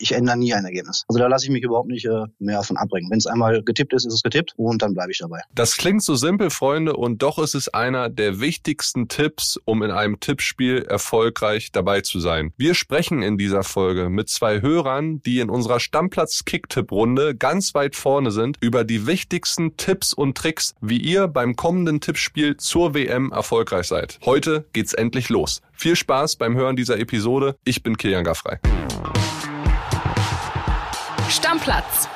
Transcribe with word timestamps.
ich 0.00 0.12
ändere 0.12 0.36
nie 0.36 0.54
ein 0.54 0.64
Ergebnis. 0.64 1.04
Also 1.08 1.18
da 1.18 1.28
lasse 1.28 1.44
ich 1.44 1.50
mich 1.50 1.62
überhaupt 1.62 1.88
nicht 1.88 2.06
äh, 2.06 2.24
mehr 2.38 2.56
davon 2.56 2.76
abbringen. 2.76 3.10
Wenn 3.10 3.18
es 3.18 3.26
einmal 3.26 3.62
getippt 3.62 3.92
ist, 3.92 4.06
ist 4.06 4.14
es 4.14 4.22
getippt 4.22 4.54
und 4.56 4.82
dann 4.82 4.94
bleibe 4.94 5.12
ich 5.12 5.18
dabei. 5.18 5.40
Das 5.54 5.76
klingt 5.76 6.02
so 6.02 6.14
simpel, 6.14 6.50
Freunde, 6.50 6.94
und 6.94 7.22
doch 7.22 7.38
ist 7.38 7.54
es 7.54 7.68
einer 7.68 8.08
der 8.08 8.40
wichtigsten 8.40 9.08
Tipps, 9.08 9.58
um 9.64 9.82
in 9.82 9.90
einem 9.90 10.18
Tippspiel 10.18 10.82
erfolgreich 10.82 11.70
dabei 11.72 12.00
zu 12.00 12.18
sein. 12.18 12.52
Wir 12.56 12.74
sprechen 12.74 13.22
in 13.22 13.36
dieser 13.36 13.62
Folge 13.62 14.08
mit 14.08 14.28
zwei 14.28 14.62
Hörern, 14.62 15.22
die 15.22 15.40
in 15.40 15.50
unserer 15.50 15.80
Stammplatz-Kick-Tipp-Runde 15.80 17.36
ganz 17.36 17.74
weit 17.74 17.94
vorne 17.94 18.30
sind, 18.30 18.56
über 18.60 18.84
die 18.84 19.06
wichtigsten 19.06 19.76
Tipps 19.76 20.14
und 20.14 20.36
Tricks, 20.36 20.74
wie 20.80 20.98
ihr 20.98 21.28
beim 21.28 21.56
kommenden 21.56 22.00
Tippspiel 22.00 22.56
zur 22.56 22.94
WM 22.94 23.32
erfolgreich 23.32 23.86
seid. 23.86 24.18
Heute 24.24 24.64
geht's 24.72 24.94
endlich 24.94 25.28
los. 25.28 25.60
Viel 25.72 25.96
Spaß 25.96 26.36
beim 26.36 26.56
Hören 26.56 26.76
dieser 26.76 26.98
Episode. 26.98 27.56
Ich 27.64 27.82
bin 27.82 27.96
Kilian 27.96 28.24
Gaffrey. 28.24 28.58
Stammplatz. 31.30 32.08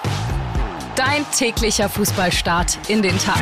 Dein 0.97 1.25
täglicher 1.31 1.89
Fußballstart 1.89 2.91
in 2.91 3.01
den 3.01 3.17
Tag. 3.19 3.41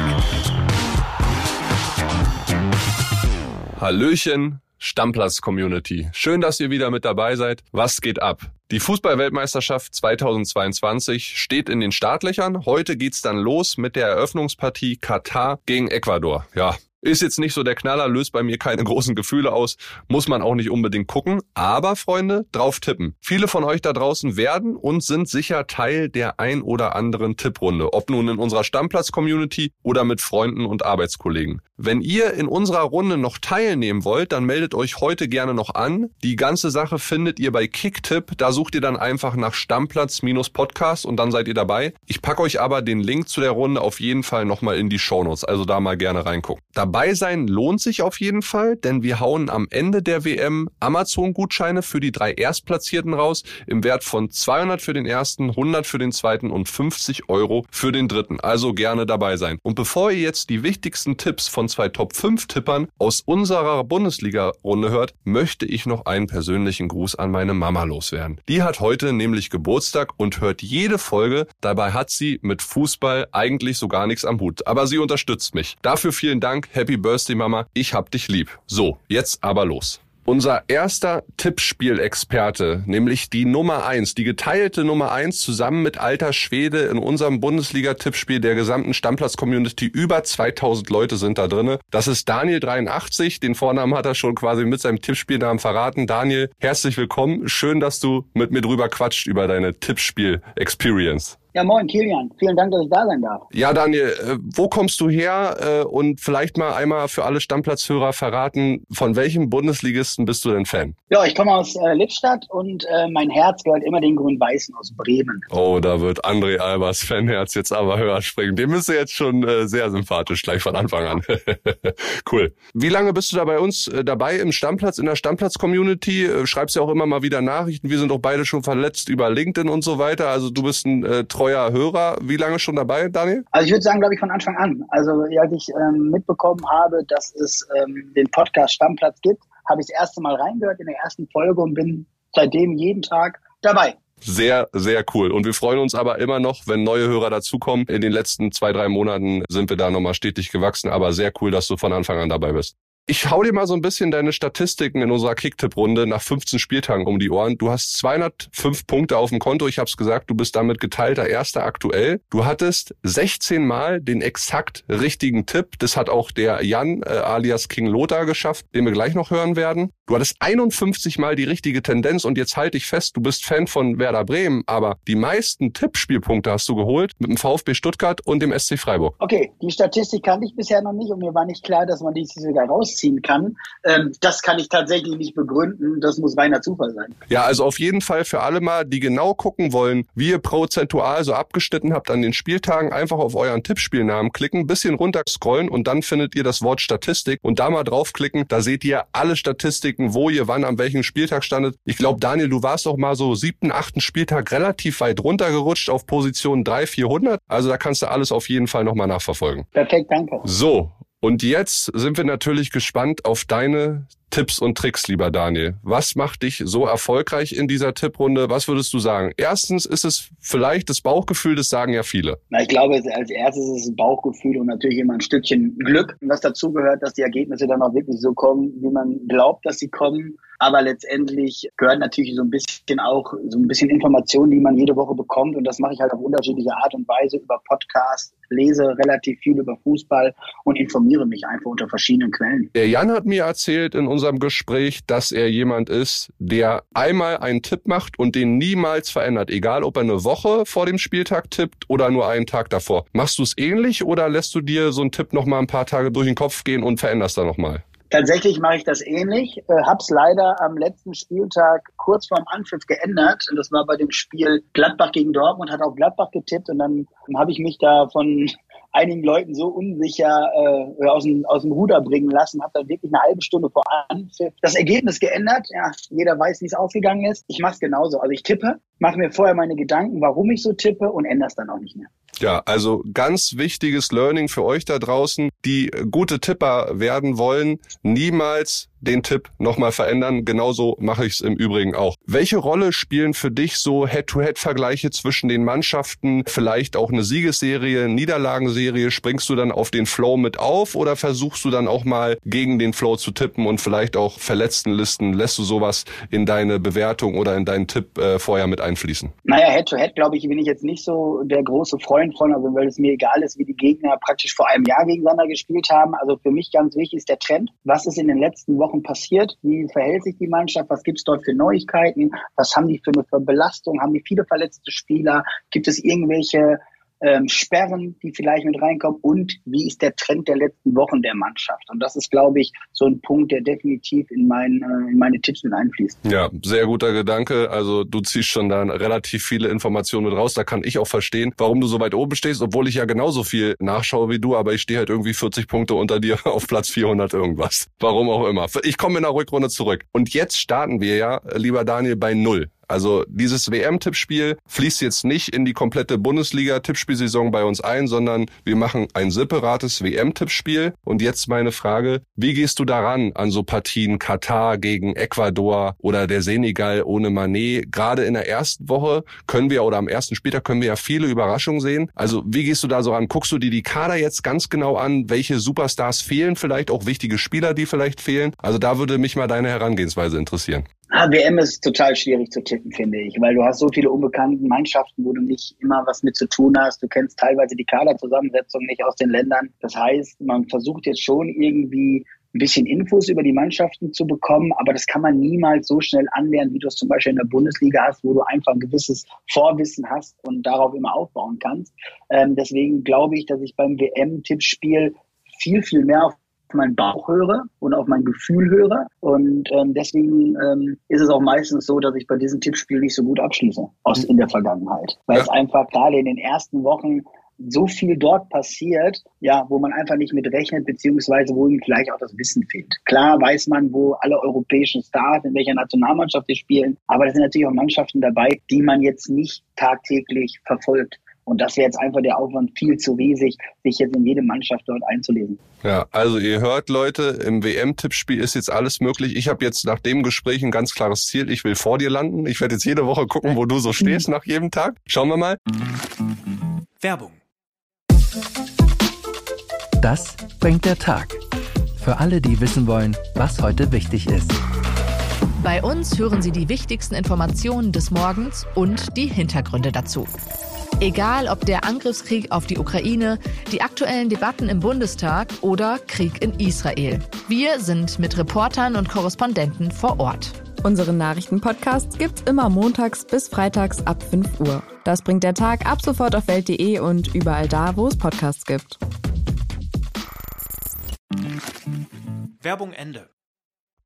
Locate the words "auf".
43.80-43.98, 48.03-48.20, 159.19-159.31, 187.64-187.78, 193.19-193.34, 205.91-206.06, 208.32-208.48, 213.25-213.44, 236.12-236.20, 265.80-265.94, 299.73-299.90, 300.59-300.95, 346.45-346.66, 406.25-406.35, 407.95-408.07, 462.52-462.66, 476.35-476.49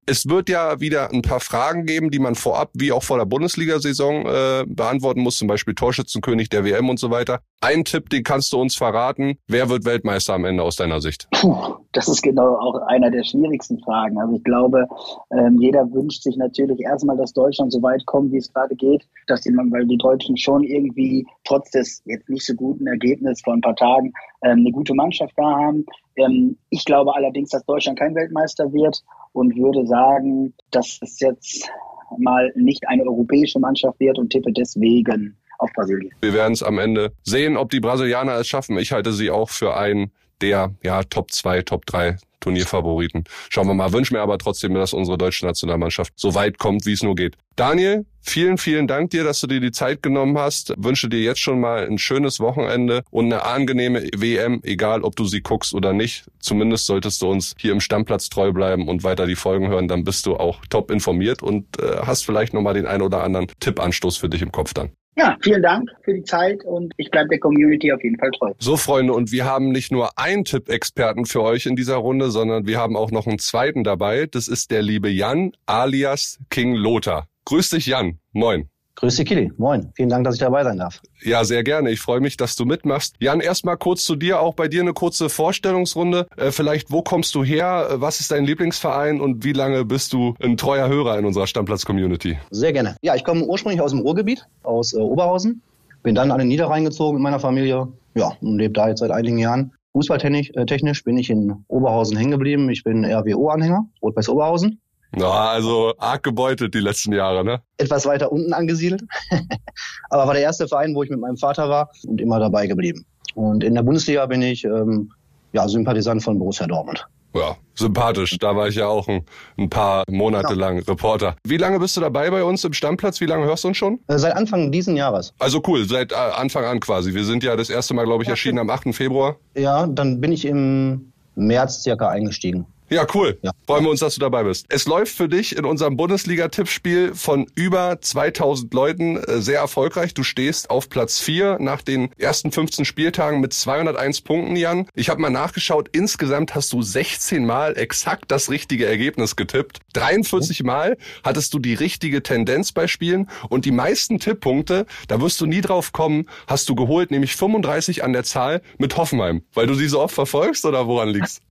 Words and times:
Es 0.08 0.28
wird 0.28 0.48
ja 0.48 0.78
wieder 0.78 1.10
ein 1.12 1.22
paar 1.22 1.40
Fragen 1.40 1.84
geben, 1.84 2.12
die 2.12 2.20
man 2.20 2.36
vorab, 2.36 2.70
wie 2.74 2.92
auch 2.92 3.02
vor 3.02 3.18
der 3.18 3.24
Bundesliga-Saison, 3.24 4.26
äh, 4.26 4.64
beantworten 4.64 5.20
muss, 5.20 5.36
zum 5.36 5.48
Beispiel 5.48 5.74
Torschützenkönig 5.74 6.48
der 6.48 6.64
WM 6.64 6.88
und 6.88 7.00
so 7.00 7.10
weiter. 7.10 7.40
Ein 7.60 7.84
Tipp, 7.84 8.08
den 8.10 8.22
kannst 8.22 8.52
du 8.52 8.60
uns 8.60 8.76
verraten. 8.76 9.38
Wer 9.48 9.68
wird 9.68 9.84
Weltmeister 9.84 10.34
am 10.34 10.44
Ende 10.44 10.62
aus 10.62 10.76
deiner 10.76 11.00
Sicht? 11.00 11.26
Puh, 11.32 11.74
das 11.90 12.06
ist 12.06 12.22
genau 12.22 12.54
auch 12.54 12.76
einer 12.86 13.10
der 13.10 13.24
schwierigsten 13.24 13.80
Fragen. 13.80 14.16
Also 14.20 14.36
ich 14.36 14.44
glaube, 14.44 14.86
ähm, 15.32 15.60
jeder 15.60 15.90
wünscht 15.92 16.22
sich 16.22 16.36
natürlich 16.36 16.78
erstmal, 16.78 17.16
dass 17.16 17.32
Deutschland 17.32 17.72
so 17.72 17.82
weit 17.82 18.06
kommt, 18.06 18.30
wie 18.30 18.36
es 18.36 18.52
gerade 18.52 18.76
geht, 18.76 19.08
dass 19.26 19.40
die, 19.40 19.50
weil 19.50 19.86
die 19.86 19.98
Deutschen 19.98 20.36
schon 20.36 20.62
irgendwie 20.62 21.26
trotz 21.42 21.72
des 21.72 22.02
jetzt 22.04 22.28
nicht 22.28 22.46
so 22.46 22.54
guten 22.54 22.86
Ergebnisses 22.86 23.42
vor 23.42 23.54
ein 23.54 23.60
paar 23.60 23.74
Tagen 23.74 24.12
ähm, 24.44 24.60
eine 24.60 24.70
gute 24.70 24.94
Mannschaft 24.94 25.32
da 25.36 25.50
haben. 25.50 25.84
Ähm, 26.16 26.56
ich 26.70 26.84
glaube 26.84 27.14
allerdings, 27.14 27.50
dass 27.50 27.64
Deutschland 27.66 27.98
kein 27.98 28.14
Weltmeister 28.14 28.72
wird 28.72 29.02
und 29.32 29.56
würde 29.56 29.86
sagen, 29.86 30.54
dass 30.70 30.98
es 31.02 31.20
jetzt 31.20 31.70
mal 32.18 32.52
nicht 32.54 32.86
eine 32.88 33.02
europäische 33.04 33.58
Mannschaft 33.58 33.98
wird 34.00 34.18
und 34.18 34.30
tippe 34.30 34.52
deswegen 34.52 35.36
auf 35.58 35.70
Brasilien. 35.74 36.12
Wir 36.20 36.34
werden 36.34 36.52
es 36.52 36.62
am 36.62 36.78
Ende 36.78 37.12
sehen, 37.24 37.56
ob 37.56 37.70
die 37.70 37.80
Brasilianer 37.80 38.34
es 38.34 38.46
schaffen. 38.46 38.78
Ich 38.78 38.92
halte 38.92 39.12
sie 39.12 39.30
auch 39.30 39.50
für 39.50 39.76
einen 39.76 40.10
der 40.40 40.74
ja, 40.82 41.02
Top 41.02 41.30
2, 41.30 41.62
Top 41.62 41.86
3 41.86 42.16
Turnierfavoriten. 42.46 43.24
Schauen 43.50 43.66
wir 43.66 43.74
mal. 43.74 43.92
Wünschen 43.92 44.14
mir 44.14 44.22
aber 44.22 44.38
trotzdem, 44.38 44.74
dass 44.74 44.92
unsere 44.92 45.18
deutsche 45.18 45.44
Nationalmannschaft 45.44 46.12
so 46.16 46.34
weit 46.34 46.58
kommt, 46.58 46.86
wie 46.86 46.92
es 46.92 47.02
nur 47.02 47.16
geht. 47.16 47.36
Daniel, 47.56 48.06
vielen, 48.20 48.56
vielen 48.56 48.86
Dank 48.86 49.10
dir, 49.10 49.24
dass 49.24 49.40
du 49.40 49.48
dir 49.48 49.60
die 49.60 49.72
Zeit 49.72 50.00
genommen 50.00 50.38
hast. 50.38 50.72
Wünsche 50.76 51.08
dir 51.08 51.20
jetzt 51.20 51.40
schon 51.40 51.58
mal 51.58 51.86
ein 51.86 51.98
schönes 51.98 52.38
Wochenende 52.38 53.02
und 53.10 53.26
eine 53.26 53.44
angenehme 53.44 54.08
WM, 54.14 54.60
egal 54.62 55.02
ob 55.02 55.16
du 55.16 55.24
sie 55.24 55.40
guckst 55.40 55.74
oder 55.74 55.92
nicht. 55.92 56.26
Zumindest 56.38 56.86
solltest 56.86 57.20
du 57.20 57.28
uns 57.28 57.54
hier 57.58 57.72
im 57.72 57.80
Stammplatz 57.80 58.28
treu 58.28 58.52
bleiben 58.52 58.86
und 58.86 59.02
weiter 59.02 59.26
die 59.26 59.36
Folgen 59.36 59.68
hören. 59.68 59.88
Dann 59.88 60.04
bist 60.04 60.26
du 60.26 60.36
auch 60.36 60.64
top 60.70 60.92
informiert 60.92 61.42
und 61.42 61.80
äh, 61.80 61.96
hast 62.02 62.24
vielleicht 62.24 62.54
nochmal 62.54 62.74
den 62.74 62.86
ein 62.86 63.02
oder 63.02 63.24
anderen 63.24 63.48
Tippanstoß 63.58 64.18
für 64.18 64.28
dich 64.28 64.42
im 64.42 64.52
Kopf 64.52 64.72
dann. 64.72 64.90
Ja, 65.18 65.36
vielen 65.40 65.62
Dank 65.62 65.90
für 66.02 66.12
die 66.12 66.24
Zeit 66.24 66.62
und 66.64 66.92
ich 66.98 67.10
bleibe 67.10 67.30
der 67.30 67.38
Community 67.38 67.90
auf 67.90 68.04
jeden 68.04 68.18
Fall 68.18 68.30
treu. 68.32 68.52
So, 68.58 68.76
Freunde, 68.76 69.14
und 69.14 69.32
wir 69.32 69.46
haben 69.46 69.70
nicht 69.70 69.90
nur 69.90 70.18
einen 70.18 70.44
Tipp-Experten 70.44 71.24
für 71.24 71.42
euch 71.42 71.64
in 71.64 71.74
dieser 71.74 71.96
Runde, 71.96 72.30
sondern 72.30 72.66
wir 72.66 72.78
haben 72.78 72.96
auch 72.96 73.10
noch 73.10 73.26
einen 73.26 73.38
zweiten 73.38 73.82
dabei. 73.82 74.26
Das 74.26 74.46
ist 74.46 74.70
der 74.70 74.82
liebe 74.82 75.08
Jan 75.08 75.52
alias 75.64 76.38
King 76.50 76.74
Lothar. 76.74 77.28
Grüß 77.46 77.70
dich, 77.70 77.86
Jan. 77.86 78.18
Moin. 78.32 78.68
Grüß 78.96 79.16
dich, 79.16 79.26
Kili. 79.26 79.52
Moin. 79.58 79.92
Vielen 79.94 80.08
Dank, 80.08 80.24
dass 80.24 80.36
ich 80.36 80.40
dabei 80.40 80.64
sein 80.64 80.78
darf. 80.78 81.02
Ja, 81.22 81.44
sehr 81.44 81.62
gerne. 81.62 81.90
Ich 81.90 82.00
freue 82.00 82.20
mich, 82.20 82.38
dass 82.38 82.56
du 82.56 82.64
mitmachst. 82.64 83.14
Jan, 83.20 83.40
erstmal 83.40 83.76
kurz 83.76 84.04
zu 84.04 84.16
dir, 84.16 84.40
auch 84.40 84.54
bei 84.54 84.68
dir 84.68 84.80
eine 84.80 84.94
kurze 84.94 85.28
Vorstellungsrunde. 85.28 86.26
Äh, 86.36 86.50
vielleicht, 86.50 86.90
wo 86.90 87.02
kommst 87.02 87.34
du 87.34 87.44
her? 87.44 87.88
Was 87.94 88.20
ist 88.20 88.30
dein 88.30 88.46
Lieblingsverein 88.46 89.20
und 89.20 89.44
wie 89.44 89.52
lange 89.52 89.84
bist 89.84 90.14
du 90.14 90.34
ein 90.42 90.56
treuer 90.56 90.88
Hörer 90.88 91.18
in 91.18 91.26
unserer 91.26 91.46
Stammplatz-Community? 91.46 92.38
Sehr 92.50 92.72
gerne. 92.72 92.96
Ja, 93.02 93.14
ich 93.14 93.24
komme 93.24 93.44
ursprünglich 93.44 93.82
aus 93.82 93.90
dem 93.90 94.00
Ruhrgebiet, 94.00 94.46
aus 94.62 94.94
äh, 94.94 94.98
Oberhausen. 94.98 95.60
Bin 96.02 96.14
dann 96.14 96.30
an 96.30 96.38
den 96.38 96.48
Niederrhein 96.48 96.84
gezogen 96.84 97.16
mit 97.16 97.22
meiner 97.22 97.40
Familie. 97.40 97.88
Ja, 98.14 98.32
und 98.40 98.56
lebe 98.56 98.72
da 98.72 98.88
jetzt 98.88 99.00
seit 99.00 99.10
einigen 99.10 99.36
Jahren. 99.36 99.72
Fußballtechnisch 99.92 101.00
äh, 101.00 101.04
bin 101.04 101.18
ich 101.18 101.28
in 101.28 101.64
Oberhausen 101.68 102.16
hängen 102.16 102.30
geblieben. 102.30 102.70
Ich 102.70 102.82
bin 102.82 103.04
RWO-Anhänger, 103.04 103.86
Rot-Weiß 104.02 104.30
Oberhausen. 104.30 104.80
Ja, 105.14 105.50
also 105.50 105.94
arg 105.98 106.22
gebeutelt 106.22 106.74
die 106.74 106.80
letzten 106.80 107.12
Jahre, 107.12 107.44
ne? 107.44 107.62
Etwas 107.78 108.06
weiter 108.06 108.32
unten 108.32 108.52
angesiedelt. 108.52 109.02
Aber 110.10 110.26
war 110.26 110.34
der 110.34 110.42
erste 110.42 110.68
Verein, 110.68 110.94
wo 110.94 111.02
ich 111.02 111.10
mit 111.10 111.20
meinem 111.20 111.36
Vater 111.36 111.68
war 111.68 111.90
und 112.06 112.20
immer 112.20 112.38
dabei 112.38 112.66
geblieben. 112.66 113.04
Und 113.34 113.62
in 113.62 113.74
der 113.74 113.82
Bundesliga 113.82 114.26
bin 114.26 114.42
ich 114.42 114.64
ähm, 114.64 115.10
ja, 115.52 115.68
Sympathisant 115.68 116.22
von 116.22 116.38
Borussia 116.38 116.66
Dortmund. 116.66 117.06
Ja, 117.34 117.56
sympathisch. 117.74 118.38
Da 118.38 118.56
war 118.56 118.68
ich 118.68 118.76
ja 118.76 118.86
auch 118.86 119.08
ein, 119.08 119.24
ein 119.58 119.68
paar 119.68 120.04
Monate 120.08 120.54
ja. 120.54 120.58
lang 120.58 120.78
Reporter. 120.78 121.36
Wie 121.44 121.58
lange 121.58 121.78
bist 121.78 121.96
du 121.96 122.00
dabei 122.00 122.30
bei 122.30 122.42
uns 122.42 122.64
im 122.64 122.72
Stammplatz? 122.72 123.20
Wie 123.20 123.26
lange 123.26 123.44
hörst 123.44 123.64
du 123.64 123.68
uns 123.68 123.76
schon? 123.76 124.00
Äh, 124.06 124.18
seit 124.18 124.34
Anfang 124.34 124.72
diesen 124.72 124.96
Jahres. 124.96 125.34
Also 125.38 125.60
cool, 125.66 125.86
seit 125.86 126.12
äh, 126.12 126.14
Anfang 126.14 126.64
an 126.64 126.80
quasi. 126.80 127.12
Wir 127.12 127.24
sind 127.24 127.42
ja 127.42 127.56
das 127.56 127.68
erste 127.68 127.92
Mal, 127.92 128.04
glaube 128.04 128.22
ich, 128.22 128.28
ja, 128.28 128.32
erschienen 128.32 128.58
am 128.58 128.70
8. 128.70 128.94
Februar. 128.94 129.36
Ja, 129.54 129.86
dann 129.86 130.20
bin 130.20 130.32
ich 130.32 130.46
im 130.46 131.12
März 131.34 131.82
circa 131.82 132.08
eingestiegen. 132.08 132.66
Ja, 132.88 133.04
cool. 133.14 133.38
Ja. 133.42 133.50
Freuen 133.66 133.84
wir 133.84 133.90
uns, 133.90 134.00
dass 134.00 134.14
du 134.14 134.20
dabei 134.20 134.44
bist. 134.44 134.66
Es 134.68 134.86
läuft 134.86 135.16
für 135.16 135.28
dich 135.28 135.56
in 135.56 135.64
unserem 135.64 135.96
Bundesliga-Tippspiel 135.96 137.14
von 137.14 137.46
über 137.56 138.00
2000 138.00 138.72
Leuten 138.72 139.16
äh, 139.16 139.40
sehr 139.40 139.58
erfolgreich. 139.58 140.14
Du 140.14 140.22
stehst 140.22 140.70
auf 140.70 140.88
Platz 140.88 141.18
4 141.18 141.58
nach 141.58 141.82
den 141.82 142.10
ersten 142.16 142.52
15 142.52 142.84
Spieltagen 142.84 143.40
mit 143.40 143.52
201 143.52 144.20
Punkten, 144.20 144.54
Jan. 144.54 144.86
Ich 144.94 145.08
habe 145.08 145.20
mal 145.20 145.30
nachgeschaut. 145.30 145.88
Insgesamt 145.92 146.54
hast 146.54 146.72
du 146.72 146.80
16 146.80 147.44
Mal 147.44 147.76
exakt 147.76 148.30
das 148.30 148.50
richtige 148.50 148.86
Ergebnis 148.86 149.34
getippt. 149.34 149.80
43 149.94 150.62
Mal 150.62 150.96
hattest 151.24 151.54
du 151.54 151.58
die 151.58 151.74
richtige 151.74 152.22
Tendenz 152.22 152.70
bei 152.70 152.86
Spielen 152.86 153.28
und 153.48 153.64
die 153.64 153.72
meisten 153.72 154.20
Tipppunkte, 154.20 154.86
da 155.08 155.20
wirst 155.20 155.40
du 155.40 155.46
nie 155.46 155.60
drauf 155.60 155.92
kommen, 155.92 156.28
hast 156.46 156.68
du 156.68 156.76
geholt, 156.76 157.10
nämlich 157.10 157.34
35 157.34 158.04
an 158.04 158.12
der 158.12 158.22
Zahl 158.22 158.62
mit 158.78 158.96
Hoffenheim. 158.96 159.42
Weil 159.54 159.66
du 159.66 159.74
sie 159.74 159.88
so 159.88 160.00
oft 160.00 160.14
verfolgst 160.14 160.64
oder 160.64 160.86
woran 160.86 161.08
liegst? 161.08 161.42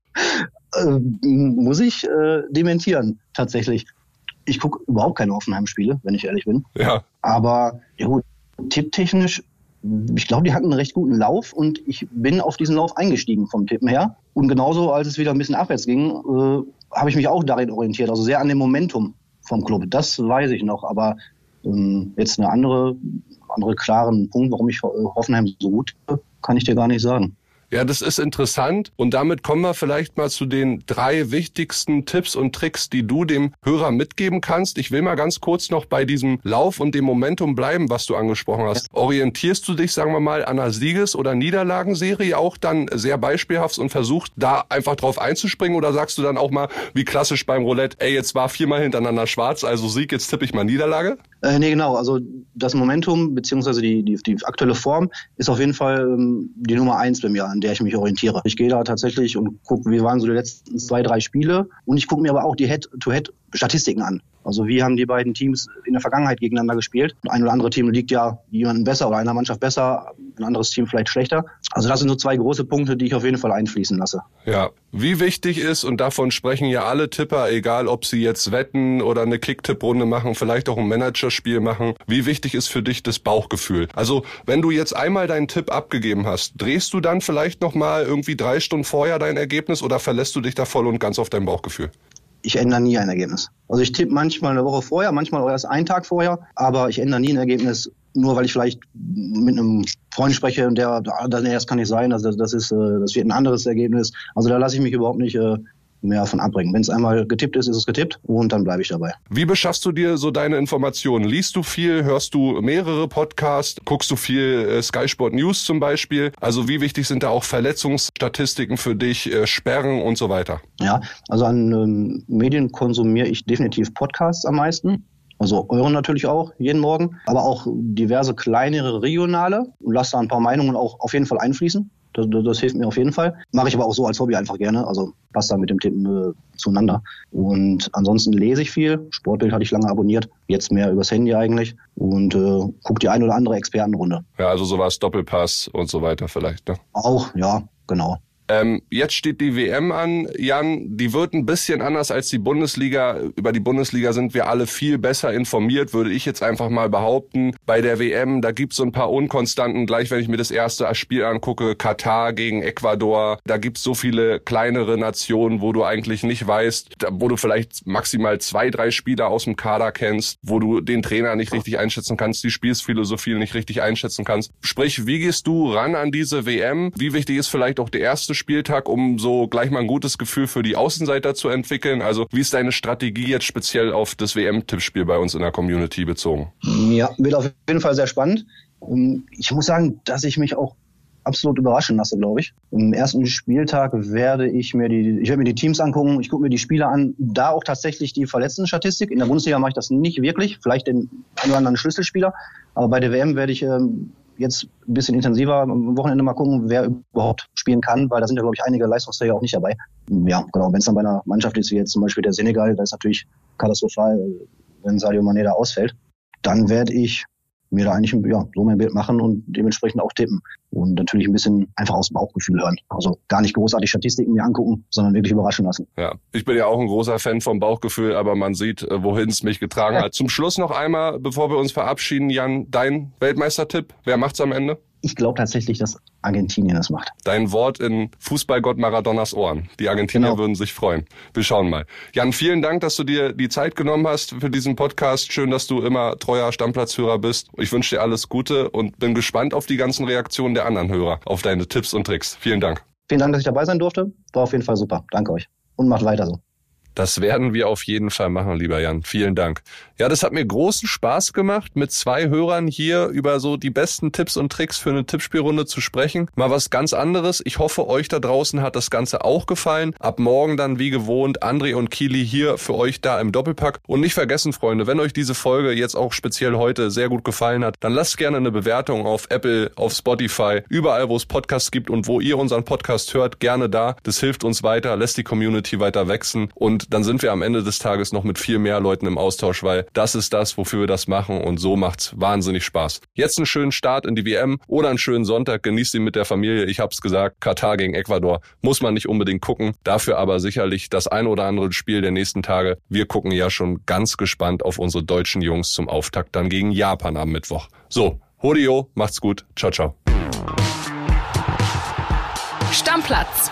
Äh, 0.75 1.00
muss 1.25 1.79
ich 1.79 2.03
äh, 2.03 2.41
dementieren, 2.50 3.19
tatsächlich. 3.34 3.86
Ich 4.45 4.60
gucke 4.60 4.84
überhaupt 4.88 5.17
keine 5.17 5.34
Hoffenheim-Spiele, 5.34 6.00
wenn 6.03 6.15
ich 6.15 6.25
ehrlich 6.25 6.45
bin. 6.45 6.65
Ja. 6.75 7.03
Aber 7.22 7.79
ja 7.98 8.07
gut, 8.07 8.24
tipptechnisch, 8.69 9.43
ich 10.15 10.27
glaube, 10.27 10.43
die 10.43 10.53
hatten 10.53 10.65
einen 10.65 10.74
recht 10.74 10.93
guten 10.93 11.15
Lauf 11.15 11.53
und 11.53 11.79
ich 11.88 12.07
bin 12.12 12.41
auf 12.41 12.57
diesen 12.57 12.75
Lauf 12.75 12.98
eingestiegen 12.98 13.48
vom 13.48 13.67
Tippen 13.67 13.88
her. 13.88 14.15
Und 14.34 14.48
genauso, 14.48 14.91
als 14.91 15.07
es 15.07 15.17
wieder 15.17 15.31
ein 15.31 15.38
bisschen 15.38 15.55
abwärts 15.55 15.86
ging, 15.86 16.10
äh, 16.10 16.95
habe 16.95 17.10
ich 17.10 17.15
mich 17.15 17.27
auch 17.27 17.43
darin 17.43 17.72
orientiert, 17.72 18.10
also 18.10 18.24
sehr 18.24 18.39
an 18.39 18.48
dem 18.48 18.57
Momentum 18.57 19.13
vom 19.41 19.63
Club. 19.63 19.84
Das 19.88 20.19
weiß 20.19 20.51
ich 20.51 20.63
noch, 20.63 20.84
aber 20.84 21.17
ähm, 21.63 22.13
jetzt 22.17 22.39
eine 22.39 22.50
andere, 22.50 22.95
andere 23.50 23.75
klaren 23.75 24.29
Punkt, 24.29 24.51
warum 24.51 24.69
ich 24.69 24.81
Hoffenheim 24.81 25.48
so 25.60 25.69
gut 25.69 25.95
kann 26.41 26.57
ich 26.57 26.63
dir 26.63 26.75
gar 26.75 26.88
nicht 26.88 27.01
sagen. 27.01 27.36
Ja, 27.72 27.84
das 27.84 28.01
ist 28.01 28.19
interessant. 28.19 28.91
Und 28.95 29.13
damit 29.13 29.43
kommen 29.43 29.62
wir 29.62 29.74
vielleicht 29.74 30.17
mal 30.17 30.29
zu 30.29 30.45
den 30.45 30.84
drei 30.86 31.31
wichtigsten 31.31 32.05
Tipps 32.05 32.36
und 32.36 32.53
Tricks, 32.53 32.89
die 32.89 33.05
du 33.05 33.25
dem 33.25 33.53
Hörer 33.63 33.91
mitgeben 33.91 34.41
kannst. 34.41 34.77
Ich 34.77 34.91
will 34.91 35.01
mal 35.01 35.15
ganz 35.15 35.41
kurz 35.41 35.69
noch 35.69 35.86
bei 35.86 36.05
diesem 36.05 36.39
Lauf 36.43 36.79
und 36.79 36.95
dem 36.95 37.05
Momentum 37.05 37.55
bleiben, 37.55 37.89
was 37.89 38.05
du 38.05 38.15
angesprochen 38.15 38.65
hast. 38.65 38.88
Orientierst 38.93 39.67
du 39.67 39.74
dich, 39.74 39.93
sagen 39.93 40.13
wir 40.13 40.19
mal, 40.19 40.45
an 40.45 40.60
einer 40.60 40.72
Sieges- 40.72 41.15
oder 41.15 41.36
Niederlagenserie 41.36 42.38
auch 42.38 42.57
dann 42.57 42.88
sehr 42.93 43.17
beispielhaft 43.17 43.79
und 43.79 43.89
versucht 43.89 44.31
da 44.36 44.65
einfach 44.69 44.95
drauf 44.95 45.19
einzuspringen? 45.19 45.75
Oder 45.75 45.93
sagst 45.93 46.17
du 46.17 46.22
dann 46.22 46.38
auch 46.38 46.51
mal, 46.51 46.69
wie 46.93 47.03
klassisch 47.03 47.45
beim 47.45 47.63
Roulette, 47.63 47.98
ey, 48.00 48.13
jetzt 48.13 48.36
war 48.36 48.50
viermal 48.50 48.81
hintereinander 48.81 49.27
schwarz, 49.27 49.63
also 49.63 49.88
Sieg, 49.88 50.12
jetzt 50.12 50.27
tippe 50.27 50.45
ich 50.45 50.53
mal 50.53 50.63
Niederlage? 50.63 51.17
Äh, 51.41 51.60
nee, 51.60 51.69
genau. 51.69 51.95
Also 51.95 52.19
das 52.55 52.74
Momentum 52.74 53.36
beziehungsweise 53.36 53.81
die, 53.81 54.03
die, 54.03 54.15
die 54.15 54.38
aktuelle 54.45 54.74
Form 54.74 55.12
ist 55.38 55.50
auf 55.50 55.60
jeden 55.60 55.74
Fall 55.74 56.01
ähm, 56.01 56.50
die 56.55 56.75
Nummer 56.75 56.98
eins 56.98 57.22
bei 57.22 57.29
mir, 57.29 57.45
an 57.55 57.62
der 57.62 57.71
ich 57.71 57.81
mich 57.81 57.95
orientiere. 57.95 58.41
Ich 58.43 58.57
gehe 58.57 58.69
da 58.69 58.83
tatsächlich 58.83 59.38
und 59.38 59.63
gucke, 59.63 59.89
wie 59.89 60.01
waren 60.01 60.19
so 60.19 60.27
die 60.27 60.33
letzten 60.33 60.77
zwei, 60.77 61.01
drei 61.01 61.19
Spiele 61.19 61.69
und 61.85 61.97
ich 61.97 62.07
gucke 62.07 62.21
mir 62.21 62.31
aber 62.31 62.43
auch 62.43 62.55
die 62.55 62.67
Head-to-Head-Statistiken 62.67 64.01
an. 64.01 64.21
Also 64.43 64.67
wie 64.67 64.83
haben 64.83 64.95
die 64.95 65.05
beiden 65.05 65.33
Teams 65.33 65.67
in 65.85 65.93
der 65.93 66.01
Vergangenheit 66.01 66.39
gegeneinander 66.39 66.75
gespielt? 66.75 67.15
Ein 67.27 67.43
oder 67.43 67.53
andere 67.53 67.69
Team 67.69 67.89
liegt 67.89 68.12
ja 68.12 68.38
jemanden 68.51 68.83
besser 68.83 69.07
oder 69.07 69.17
einer 69.17 69.33
Mannschaft 69.33 69.59
besser, 69.59 70.12
ein 70.39 70.44
anderes 70.44 70.70
Team 70.70 70.88
vielleicht 70.88 71.10
schlechter. 71.10 71.46
Also 71.72 71.89
das 71.89 72.00
sind 72.00 72.10
so 72.10 72.15
zwei 72.15 72.38
große 72.38 72.65
Punkte, 72.65 72.98
die 72.98 73.06
ich 73.06 73.15
auf 73.15 73.24
jeden 73.24 73.38
Fall 73.38 73.51
einfließen 73.51 73.98
lasse. 73.98 74.22
Ja, 74.46 74.70
wie 74.92 75.20
wichtig 75.20 75.60
ist, 75.60 75.84
und 75.84 75.98
davon 75.98 76.32
sprechen 76.32 76.68
ja 76.68 76.86
alle 76.86 77.10
Tipper, 77.10 77.51
egal 77.51 77.88
ob 77.88 78.06
sie 78.06 78.22
jetzt 78.22 78.51
wetten 78.51 79.01
oder 79.01 79.24
eine 79.24 79.39
Kick-Tipp-Runde 79.39 80.06
machen, 80.06 80.36
vielleicht 80.36 80.70
auch 80.70 80.77
ein 80.77 80.88
Managerspiel 80.88 81.60
machen, 81.60 81.96
wie 82.08 82.25
wichtig 82.25 82.56
ist 82.56 82.68
für 82.68 82.82
dich 82.82 83.04
das 83.04 83.20
Bauchgefühl? 83.20 83.88
Also 83.94 84.24
wenn 84.46 84.62
du 84.62 84.72
jetzt 84.72 84.96
einmal 84.96 85.27
deinen 85.27 85.48
Tipp 85.48 85.72
abgegeben 85.72 86.25
hast, 86.25 86.54
drehst 86.58 86.94
du 86.94 87.00
dann 87.00 87.22
vielleicht 87.22 87.62
nochmal 87.62 88.04
irgendwie 88.04 88.36
drei 88.36 88.60
Stunden 88.60 88.86
vorher 88.86 89.20
dein 89.20 89.38
Ergebnis 89.38 89.84
oder 89.84 90.00
verlässt 90.00 90.36
du 90.36 90.42
dich 90.42 90.56
da 90.56 90.65
voll 90.65 90.88
und 90.88 91.00
ganz 91.00 91.20
auf 91.20 91.30
dein 91.30 91.46
Bauchgefühl? 91.46 91.92
ich 92.46 92.58
ändere 92.58 92.80
nie 92.80 92.98
ein 92.98 93.10
Ergebnis. 93.10 93.50
Also 93.68 93.82
ich 93.82 93.92
tippe 93.92 94.13
manchmal 94.13 94.51
eine 94.51 94.63
Woche 94.63 94.82
vorher, 94.82 95.12
manchmal 95.12 95.50
erst 95.50 95.65
einen 95.65 95.86
Tag 95.86 96.06
vorher, 96.06 96.39
aber 96.56 96.89
ich 96.89 97.00
ändere 97.00 97.20
nie 97.20 97.32
ein 97.32 97.38
Ergebnis, 97.38 97.92
nur 98.15 98.36
weil 98.36 98.45
ich 98.45 98.53
vielleicht 98.53 98.79
mit 98.93 99.57
einem 99.57 99.86
Freund 100.13 100.34
spreche 100.34 100.67
und 100.67 100.77
der, 100.77 101.01
das 101.01 101.67
kann 101.67 101.77
nicht 101.77 101.88
sein, 101.88 102.13
also 102.13 102.31
das 102.31 102.53
ist, 102.53 102.72
äh, 102.72 103.00
das 103.00 103.15
wird 103.15 103.27
ein 103.27 103.31
anderes 103.31 103.65
Ergebnis. 103.65 104.12
Also 104.34 104.50
da 104.50 104.57
lasse 104.57 104.75
ich 104.75 104.81
mich 104.81 104.93
überhaupt 104.93 105.19
nicht 105.19 105.36
äh, 105.36 105.57
mehr 106.05 106.25
von 106.25 106.39
abbringen. 106.39 106.74
Wenn 106.74 106.81
es 106.81 106.89
einmal 106.89 107.25
getippt 107.25 107.55
ist, 107.55 107.67
ist 107.67 107.77
es 107.77 107.86
getippt 107.86 108.19
und 108.24 108.51
dann 108.51 108.63
bleibe 108.63 108.81
ich 108.81 108.89
dabei. 108.89 109.12
Wie 109.29 109.45
beschaffst 109.45 109.84
du 109.86 109.91
dir 109.91 110.17
so 110.17 110.31
deine 110.31 110.57
Informationen? 110.57 111.25
Liest 111.25 111.55
du 111.55 111.63
viel? 111.63 112.03
Hörst 112.03 112.34
du 112.34 112.62
mehrere 112.62 113.07
Podcasts? 113.07 113.79
Guckst 113.86 114.12
du 114.12 114.15
viel 114.15 114.67
äh, 114.69 114.81
Sky 114.81 115.07
Sport 115.07 115.34
News 115.34 115.65
zum 115.65 115.79
Beispiel? 115.79 116.31
Also 116.39 116.67
wie 116.67 116.81
wichtig 116.81 117.07
sind 117.07 117.24
da 117.24 117.29
auch 117.29 117.43
Verletzungsstatistiken 117.43 118.77
für 118.77 118.95
dich, 118.95 119.31
äh, 119.31 119.48
Sperren 119.48 120.01
und 120.01 120.17
so 120.17 120.29
weiter? 120.29 120.62
Ja, 120.79 121.01
also 121.27 121.45
an 121.45 121.72
ähm, 121.72 122.24
Medien 122.27 122.72
konsumiere 122.72 123.27
ich 123.27 123.45
definitiv 123.45 123.93
Podcasts 123.93 124.45
am 124.45 124.55
meisten. 124.55 125.05
Also 125.38 125.65
euren 125.70 125.94
natürlich 125.94 126.25
auch, 126.27 126.51
jeden 126.58 126.80
Morgen, 126.80 127.18
aber 127.25 127.44
auch 127.44 127.68
diverse 127.68 128.36
kleinere 128.36 129.01
regionale 129.01 129.65
und 129.80 129.94
lasse 129.94 130.13
da 130.13 130.20
ein 130.20 130.27
paar 130.27 130.39
Meinungen 130.39 130.75
auch 130.75 131.00
auf 131.00 131.13
jeden 131.13 131.25
Fall 131.25 131.39
einfließen. 131.39 131.89
Das, 132.15 132.27
das, 132.30 132.44
das, 132.46 132.60
hilft 132.60 132.77
mir 132.77 132.88
auf 132.88 132.96
jeden 132.96 133.12
Fall. 133.12 133.36
Mache 133.51 133.68
ich 133.68 133.75
aber 133.75 133.86
auch 133.86 133.94
so 133.94 134.08
als 134.08 134.20
Hobby 134.20 134.36
einfach 134.36 134.58
gerne. 134.58 134.88
Also 134.88 135.12
passt 135.34 135.51
da 135.51 135.58
mit 135.58 135.70
dem 135.70 135.80
Tippen 135.80 136.06
äh, 136.06 136.58
zueinander. 136.58 137.04
Und 137.32 137.89
ansonsten 137.92 138.32
lese 138.32 138.62
ich 138.62 138.72
viel. 138.72 139.06
Sportbild 139.10 139.51
hatte 139.51 139.63
ich 139.63 139.72
lange 139.72 139.89
abonniert. 139.89 140.30
Jetzt 140.48 140.72
mehr 140.72 140.89
übers 140.92 141.12
Handy 141.12 141.36
eigentlich. 141.36 141.75
Und 141.96 142.34
äh, 142.34 142.74
gucke 142.84 143.00
die 143.01 143.10
ein 143.10 143.22
oder 143.22 143.36
andere 143.36 143.58
Expertenrunde. 143.58 144.24
Ja, 144.39 144.48
also 144.48 144.63
sowas 144.63 144.98
Doppelpass 145.00 145.68
und 145.68 145.89
so 145.89 146.01
weiter 146.01 146.30
vielleicht. 146.30 146.70
Ne? 146.70 146.75
Auch, 146.94 147.36
ja, 147.36 147.63
genau. 147.86 148.20
Ähm, 148.47 148.81
jetzt 148.89 149.13
steht 149.13 149.41
die 149.41 149.55
WM 149.55 149.91
an, 149.91 150.27
Jan. 150.37 150.97
Die 150.97 151.13
wird 151.13 151.33
ein 151.33 151.45
bisschen 151.45 151.81
anders 151.81 152.11
als 152.11 152.29
die 152.29 152.37
Bundesliga. 152.37 153.19
Über 153.35 153.51
die 153.51 153.59
Bundesliga 153.59 154.13
sind 154.13 154.33
wir 154.33 154.47
alle 154.47 154.67
viel 154.67 154.97
besser 154.97 155.33
informiert, 155.33 155.93
würde 155.93 156.11
ich 156.11 156.25
jetzt 156.25 156.43
einfach 156.43 156.69
mal 156.69 156.89
behaupten. 156.89 157.55
Bei 157.65 157.81
der 157.81 157.99
WM, 157.99 158.41
da 158.41 158.51
gibt's 158.51 158.77
so 158.77 158.83
ein 158.83 158.91
paar 158.91 159.11
Unkonstanten. 159.11 159.85
Gleich, 159.85 160.11
wenn 160.11 160.19
ich 160.19 160.27
mir 160.27 160.37
das 160.37 160.51
erste 160.51 160.93
Spiel 160.93 161.23
angucke, 161.23 161.75
Katar 161.75 162.33
gegen 162.33 162.61
Ecuador, 162.61 163.39
da 163.45 163.57
gibt's 163.57 163.81
so 163.81 163.95
viele 163.95 164.39
kleinere 164.39 164.97
Nationen, 164.97 165.61
wo 165.61 165.73
du 165.73 165.83
eigentlich 165.83 166.23
nicht 166.23 166.45
weißt, 166.45 166.95
wo 167.11 167.27
du 167.27 167.37
vielleicht 167.37 167.87
maximal 167.87 168.39
zwei, 168.39 168.69
drei 168.69 168.91
Spieler 168.91 169.27
aus 169.27 169.45
dem 169.45 169.55
Kader 169.55 169.91
kennst, 169.91 170.37
wo 170.43 170.59
du 170.59 170.81
den 170.81 171.01
Trainer 171.01 171.35
nicht 171.35 171.51
richtig 171.51 171.79
einschätzen 171.79 172.17
kannst, 172.17 172.43
die 172.43 172.51
Spielsphilosophie 172.51 173.33
nicht 173.33 173.55
richtig 173.55 173.81
einschätzen 173.81 174.23
kannst. 174.23 174.51
Sprich, 174.61 175.07
wie 175.07 175.19
gehst 175.19 175.47
du 175.47 175.73
ran 175.73 175.95
an 175.95 176.11
diese 176.11 176.45
WM? 176.45 176.91
Wie 176.95 177.13
wichtig 177.13 177.37
ist 177.37 177.47
vielleicht 177.47 177.79
auch 177.79 177.89
der 177.89 178.01
erste 178.01 178.35
Spieltag, 178.36 178.88
um 178.88 179.18
so 179.20 179.48
gleich 179.48 179.72
mal 179.72 179.80
ein 179.80 179.88
gutes 179.88 180.18
Gefühl 180.18 180.48
für 180.48 180.63
die 180.63 180.75
Außenseiter 180.75 181.36
zu 181.36 181.50
entwickeln? 181.50 182.01
Also 182.01 182.27
wie 182.32 182.42
ist 182.42 182.54
deine 182.54 182.72
Strategie 182.72 183.27
jetzt 183.27 183.46
speziell 183.46 183.94
auf 183.94 184.15
das 184.15 184.36
WM-Tippspiel 184.36 185.06
bei 185.06 185.18
uns 185.18 185.34
in 185.34 185.42
der 185.42 185.51
Community 185.51 186.06
bezogen? 186.06 186.51
Ja, 186.62 187.10
wird 187.18 187.36
auf 187.36 187.51
jeden 187.68 187.82
Fall 187.82 187.96
sehr 187.96 188.08
spannend. 188.08 188.46
Ich 189.32 189.51
muss 189.51 189.65
sagen, 189.65 190.00
dass 190.04 190.24
ich 190.24 190.38
mich 190.38 190.56
auch 190.56 190.75
absolut 191.25 191.58
überraschen 191.58 191.98
lasse, 191.98 192.18
glaube 192.18 192.39
ich. 192.39 192.54
Im 192.72 192.94
ersten 192.94 193.25
Spieltag 193.25 193.92
werde 193.94 194.48
ich 194.48 194.74
mir 194.74 194.89
die, 194.89 195.20
ich 195.20 195.30
werde 195.30 195.39
mir 195.39 195.46
die 195.46 195.56
Teams 195.56 195.80
angucken, 195.80 196.20
ich 196.22 196.30
gucke 196.30 196.44
mir 196.44 196.50
die 196.50 196.58
Spieler 196.58 196.89
an, 196.89 197.15
da 197.18 197.50
auch 197.50 197.63
tatsächlich 197.63 198.13
die 198.13 198.25
Verletzten-Statistik. 198.25 199.12
In 199.12 199.20
der 199.20 199.25
Bundesliga 199.25 199.60
mache 199.60 199.70
ich 199.70 199.75
das 199.75 199.89
nicht 199.89 200.22
wirklich, 200.22 200.60
vielleicht 200.62 200.88
den 200.88 201.10
einen 201.38 201.51
oder 201.51 201.58
anderen 201.58 201.77
Schlüsselspieler, 201.77 202.34
aber 202.75 202.88
bei 202.88 203.00
der 203.00 203.12
WM 203.12 203.36
werde 203.36 203.51
ich 203.51 203.63
ähm, 203.63 204.12
jetzt 204.38 204.68
ein 204.88 204.94
bisschen 204.94 205.15
intensiver 205.15 205.62
am 205.62 205.98
Wochenende 205.98 206.24
mal 206.24 206.34
gucken, 206.34 206.70
wer 206.70 206.89
überhaupt 207.13 207.48
spielen 207.56 207.82
kann, 207.82 208.10
weil 208.10 208.22
da 208.22 208.27
sind 208.27 208.38
ja, 208.38 208.42
glaube 208.42 208.56
ich, 208.56 208.63
einige 208.63 208.86
Leistungsträger 208.86 209.36
auch 209.36 209.42
nicht 209.42 209.56
dabei. 209.56 209.75
Ja, 210.10 210.46
genau. 210.51 210.72
Wenn 210.72 210.80
es 210.80 210.86
dann 210.86 210.96
bei 210.96 211.01
einer 211.01 211.22
Mannschaft 211.25 211.58
ist, 211.58 211.72
wie 211.72 211.75
jetzt 211.75 211.92
zum 211.92 212.01
Beispiel 212.01 212.24
der 212.24 212.34
Senegal, 212.34 212.75
da 212.75 212.84
ist 212.84 212.92
natürlich 212.92 213.25
katastrophal, 213.58 214.20
wenn 214.84 215.00
Sadio 215.00 215.22
Mané 215.22 215.44
da 215.44 215.51
ausfällt. 215.51 215.96
Dann 216.42 216.70
werde 216.70 216.94
ich 216.94 217.25
mir 217.75 217.86
da 217.86 217.91
eigentlich 217.91 218.13
ja, 218.25 218.48
so 218.53 218.63
mein 218.63 218.77
Bild 218.77 218.94
machen 218.94 219.22
und 219.22 219.44
dementsprechend 219.48 220.01
auch 220.01 220.12
tippen. 220.13 220.41
Und 220.72 220.96
natürlich 220.96 221.27
ein 221.27 221.34
bisschen 221.34 221.72
einfach 221.75 221.94
aus 221.94 222.10
dem 222.10 222.15
Bauchgefühl 222.15 222.60
hören. 222.60 222.75
Also 222.89 223.17
gar 223.27 223.41
nicht 223.41 223.53
großartig 223.53 223.89
Statistiken 223.89 224.34
mir 224.34 224.44
angucken, 224.44 224.84
sondern 224.89 225.13
wirklich 225.13 225.32
überraschen 225.32 225.65
lassen. 225.65 225.88
Ja, 225.98 226.15
ich 226.34 226.44
bin 226.44 226.58
ja 226.58 226.65
auch 226.65 226.79
ein 226.79 226.88
großer 226.88 227.20
Fan 227.20 227.39
vom 227.39 227.60
Bauchgefühl, 227.60 228.15
aber 228.15 228.36
man 228.36 228.55
sieht, 228.55 228.84
äh, 228.84 229.03
wohin 229.03 229.29
es 229.29 229.44
mich 229.44 229.60
getragen 229.60 229.96
ja. 229.96 230.03
hat. 230.03 230.13
Zum 230.13 230.27
Schluss 230.27 230.58
noch 230.58 230.72
einmal, 230.72 231.20
bevor 231.20 231.50
wir 231.50 231.58
uns 231.58 231.72
verabschieden, 231.72 232.29
Jan, 232.29 232.70
dein 232.72 233.13
Weltmeistertipp. 233.20 233.94
Wer 234.03 234.17
macht's 234.17 234.41
am 234.41 234.51
Ende? 234.51 234.77
Ich 235.05 235.15
glaube 235.15 235.38
tatsächlich, 235.38 235.77
dass 235.77 236.00
Argentinien 236.24 236.75
das 236.75 236.89
macht. 236.89 237.12
Dein 237.25 237.51
Wort 237.51 237.79
in 237.79 238.09
Fußballgott 238.17 238.79
Maradonas 238.79 239.35
Ohren. 239.35 239.69
Die 239.79 239.88
Argentinier 239.88 240.29
genau. 240.29 240.39
würden 240.39 240.55
sich 240.55 240.74
freuen. 240.74 241.05
Wir 241.31 241.43
schauen 241.43 241.69
mal. 241.69 241.85
Jan, 242.13 242.33
vielen 242.33 242.63
Dank, 242.63 242.81
dass 242.81 242.95
du 242.95 243.03
dir 243.03 243.31
die 243.31 243.47
Zeit 243.47 243.75
genommen 243.75 244.07
hast 244.07 244.31
für 244.31 244.50
diesen 244.50 244.75
Podcast. 244.75 245.31
Schön, 245.31 245.51
dass 245.51 245.67
du 245.67 245.83
immer 245.83 246.17
treuer 246.17 246.51
Stammplatzhörer 246.51 247.19
bist. 247.19 247.50
Ich 247.57 247.71
wünsche 247.71 247.97
dir 247.97 248.01
alles 248.01 248.29
Gute 248.29 248.71
und 248.71 248.97
bin 248.97 249.13
gespannt 249.13 249.53
auf 249.53 249.67
die 249.67 249.77
ganzen 249.77 250.07
Reaktionen 250.07 250.55
der 250.55 250.65
anderen 250.65 250.89
Hörer, 250.89 251.19
auf 251.25 251.43
deine 251.43 251.67
Tipps 251.67 251.93
und 251.93 252.07
Tricks. 252.07 252.35
Vielen 252.39 252.59
Dank. 252.59 252.81
Vielen 253.07 253.19
Dank, 253.19 253.33
dass 253.33 253.41
ich 253.41 253.45
dabei 253.45 253.63
sein 253.63 253.77
durfte. 253.77 254.12
War 254.33 254.41
auf 254.41 254.53
jeden 254.53 254.63
Fall 254.63 254.75
super. 254.75 255.05
Danke 255.12 255.33
euch. 255.33 255.47
Und 255.75 255.88
macht 255.88 256.03
weiter 256.03 256.25
so. 256.25 256.39
Das 256.95 257.21
werden 257.21 257.53
wir 257.53 257.67
auf 257.67 257.83
jeden 257.83 258.09
Fall 258.09 258.29
machen, 258.29 258.55
lieber 258.55 258.79
Jan. 258.79 259.03
Vielen 259.03 259.35
Dank. 259.35 259.61
Ja, 259.97 260.09
das 260.09 260.23
hat 260.23 260.33
mir 260.33 260.45
großen 260.45 260.87
Spaß 260.87 261.33
gemacht, 261.33 261.75
mit 261.75 261.91
zwei 261.91 262.27
Hörern 262.27 262.67
hier 262.67 263.07
über 263.07 263.39
so 263.39 263.57
die 263.57 263.69
besten 263.69 264.11
Tipps 264.11 264.35
und 264.37 264.51
Tricks 264.51 264.77
für 264.77 264.89
eine 264.89 265.05
Tippspielrunde 265.05 265.65
zu 265.65 265.81
sprechen. 265.81 266.29
Mal 266.35 266.49
was 266.49 266.69
ganz 266.69 266.93
anderes. 266.93 267.41
Ich 267.45 267.59
hoffe, 267.59 267.87
euch 267.87 268.07
da 268.07 268.19
draußen 268.19 268.61
hat 268.61 268.75
das 268.75 268.89
Ganze 268.89 269.23
auch 269.23 269.45
gefallen. 269.45 269.93
Ab 269.99 270.19
morgen 270.19 270.57
dann 270.57 270.79
wie 270.79 270.89
gewohnt 270.89 271.43
André 271.43 271.75
und 271.75 271.91
Kili 271.91 272.25
hier 272.25 272.57
für 272.57 272.75
euch 272.75 273.01
da 273.01 273.19
im 273.19 273.31
Doppelpack. 273.31 273.79
Und 273.87 274.01
nicht 274.01 274.13
vergessen, 274.13 274.53
Freunde, 274.53 274.87
wenn 274.87 274.99
euch 274.99 275.13
diese 275.13 275.35
Folge 275.35 275.71
jetzt 275.71 275.95
auch 275.95 276.13
speziell 276.13 276.55
heute 276.55 276.91
sehr 276.91 277.09
gut 277.09 277.23
gefallen 277.23 277.63
hat, 277.63 277.75
dann 277.81 277.93
lasst 277.93 278.17
gerne 278.17 278.37
eine 278.37 278.51
Bewertung 278.51 279.05
auf 279.05 279.27
Apple, 279.29 279.71
auf 279.75 279.93
Spotify, 279.93 280.61
überall, 280.69 281.09
wo 281.09 281.15
es 281.15 281.25
Podcasts 281.25 281.71
gibt 281.71 281.89
und 281.89 282.07
wo 282.07 282.19
ihr 282.19 282.37
unseren 282.37 282.63
Podcast 282.63 283.13
hört, 283.13 283.39
gerne 283.39 283.69
da. 283.69 283.97
Das 284.03 284.19
hilft 284.19 284.43
uns 284.43 284.63
weiter, 284.63 284.95
lässt 284.95 285.17
die 285.17 285.23
Community 285.23 285.79
weiter 285.79 286.07
wachsen 286.07 286.49
dann 286.89 287.04
sind 287.04 287.22
wir 287.22 287.32
am 287.32 287.42
Ende 287.42 287.63
des 287.63 287.80
Tages 287.80 288.13
noch 288.13 288.24
mit 288.24 288.38
viel 288.38 288.60
mehr 288.60 288.80
Leuten 288.80 289.08
im 289.08 289.18
Austausch, 289.18 289.63
weil 289.63 289.86
das 289.94 290.15
ist 290.15 290.34
das, 290.34 290.58
wofür 290.58 290.82
wir 290.82 290.88
das 290.88 291.08
machen 291.08 291.42
und 291.42 291.58
so 291.58 291.75
macht's 291.75 292.13
wahnsinnig 292.15 292.63
Spaß. 292.63 293.01
Jetzt 293.13 293.38
einen 293.38 293.46
schönen 293.46 293.72
Start 293.72 294.06
in 294.06 294.15
die 294.15 294.25
WM 294.25 294.60
oder 294.68 294.89
einen 294.89 294.98
schönen 294.98 295.25
Sonntag, 295.25 295.63
genießt 295.63 295.96
ihn 295.96 296.04
mit 296.04 296.15
der 296.15 296.25
Familie. 296.25 296.65
Ich 296.65 296.80
hab's 296.80 297.01
gesagt, 297.01 297.42
Katar 297.42 297.77
gegen 297.77 297.94
Ecuador 297.94 298.42
muss 298.62 298.82
man 298.82 298.94
nicht 298.94 299.08
unbedingt 299.08 299.42
gucken, 299.42 299.74
dafür 299.84 300.18
aber 300.18 300.39
sicherlich 300.39 300.89
das 300.89 301.08
ein 301.08 301.27
oder 301.27 301.46
andere 301.46 301.72
Spiel 301.72 302.01
der 302.01 302.12
nächsten 302.12 302.44
Tage. 302.44 302.77
Wir 302.89 303.06
gucken 303.06 303.32
ja 303.32 303.50
schon 303.50 303.86
ganz 303.86 304.18
gespannt 304.18 304.63
auf 304.63 304.80
unsere 304.80 305.04
deutschen 305.04 305.42
Jungs 305.42 305.72
zum 305.72 305.89
Auftakt 305.89 306.36
dann 306.36 306.50
gegen 306.50 306.72
Japan 306.72 307.18
am 307.18 307.30
Mittwoch. 307.30 307.68
So, 307.89 308.20
Hodio, 308.42 308.89
macht's 308.94 309.22
gut. 309.22 309.46
Ciao, 309.56 309.72
ciao. 309.72 309.96
Stammplatz. 312.72 313.51